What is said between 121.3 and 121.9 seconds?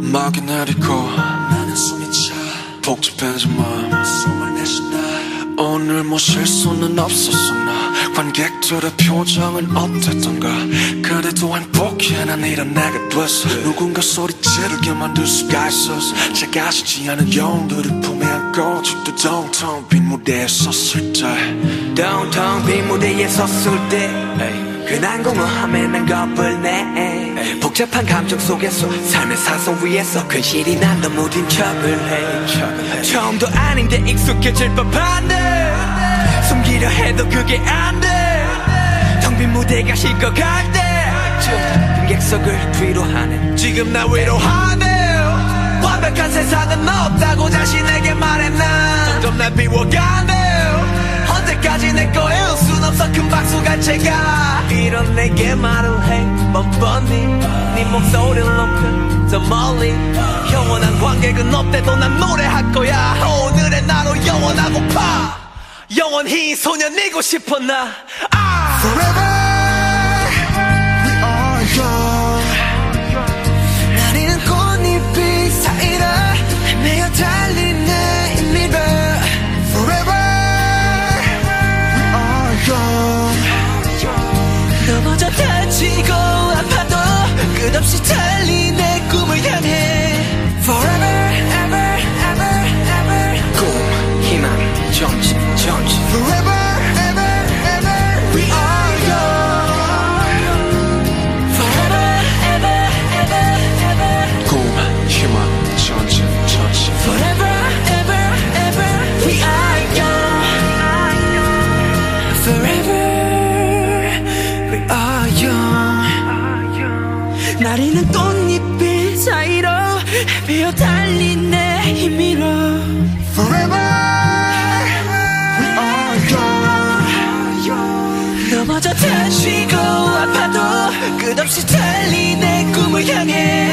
내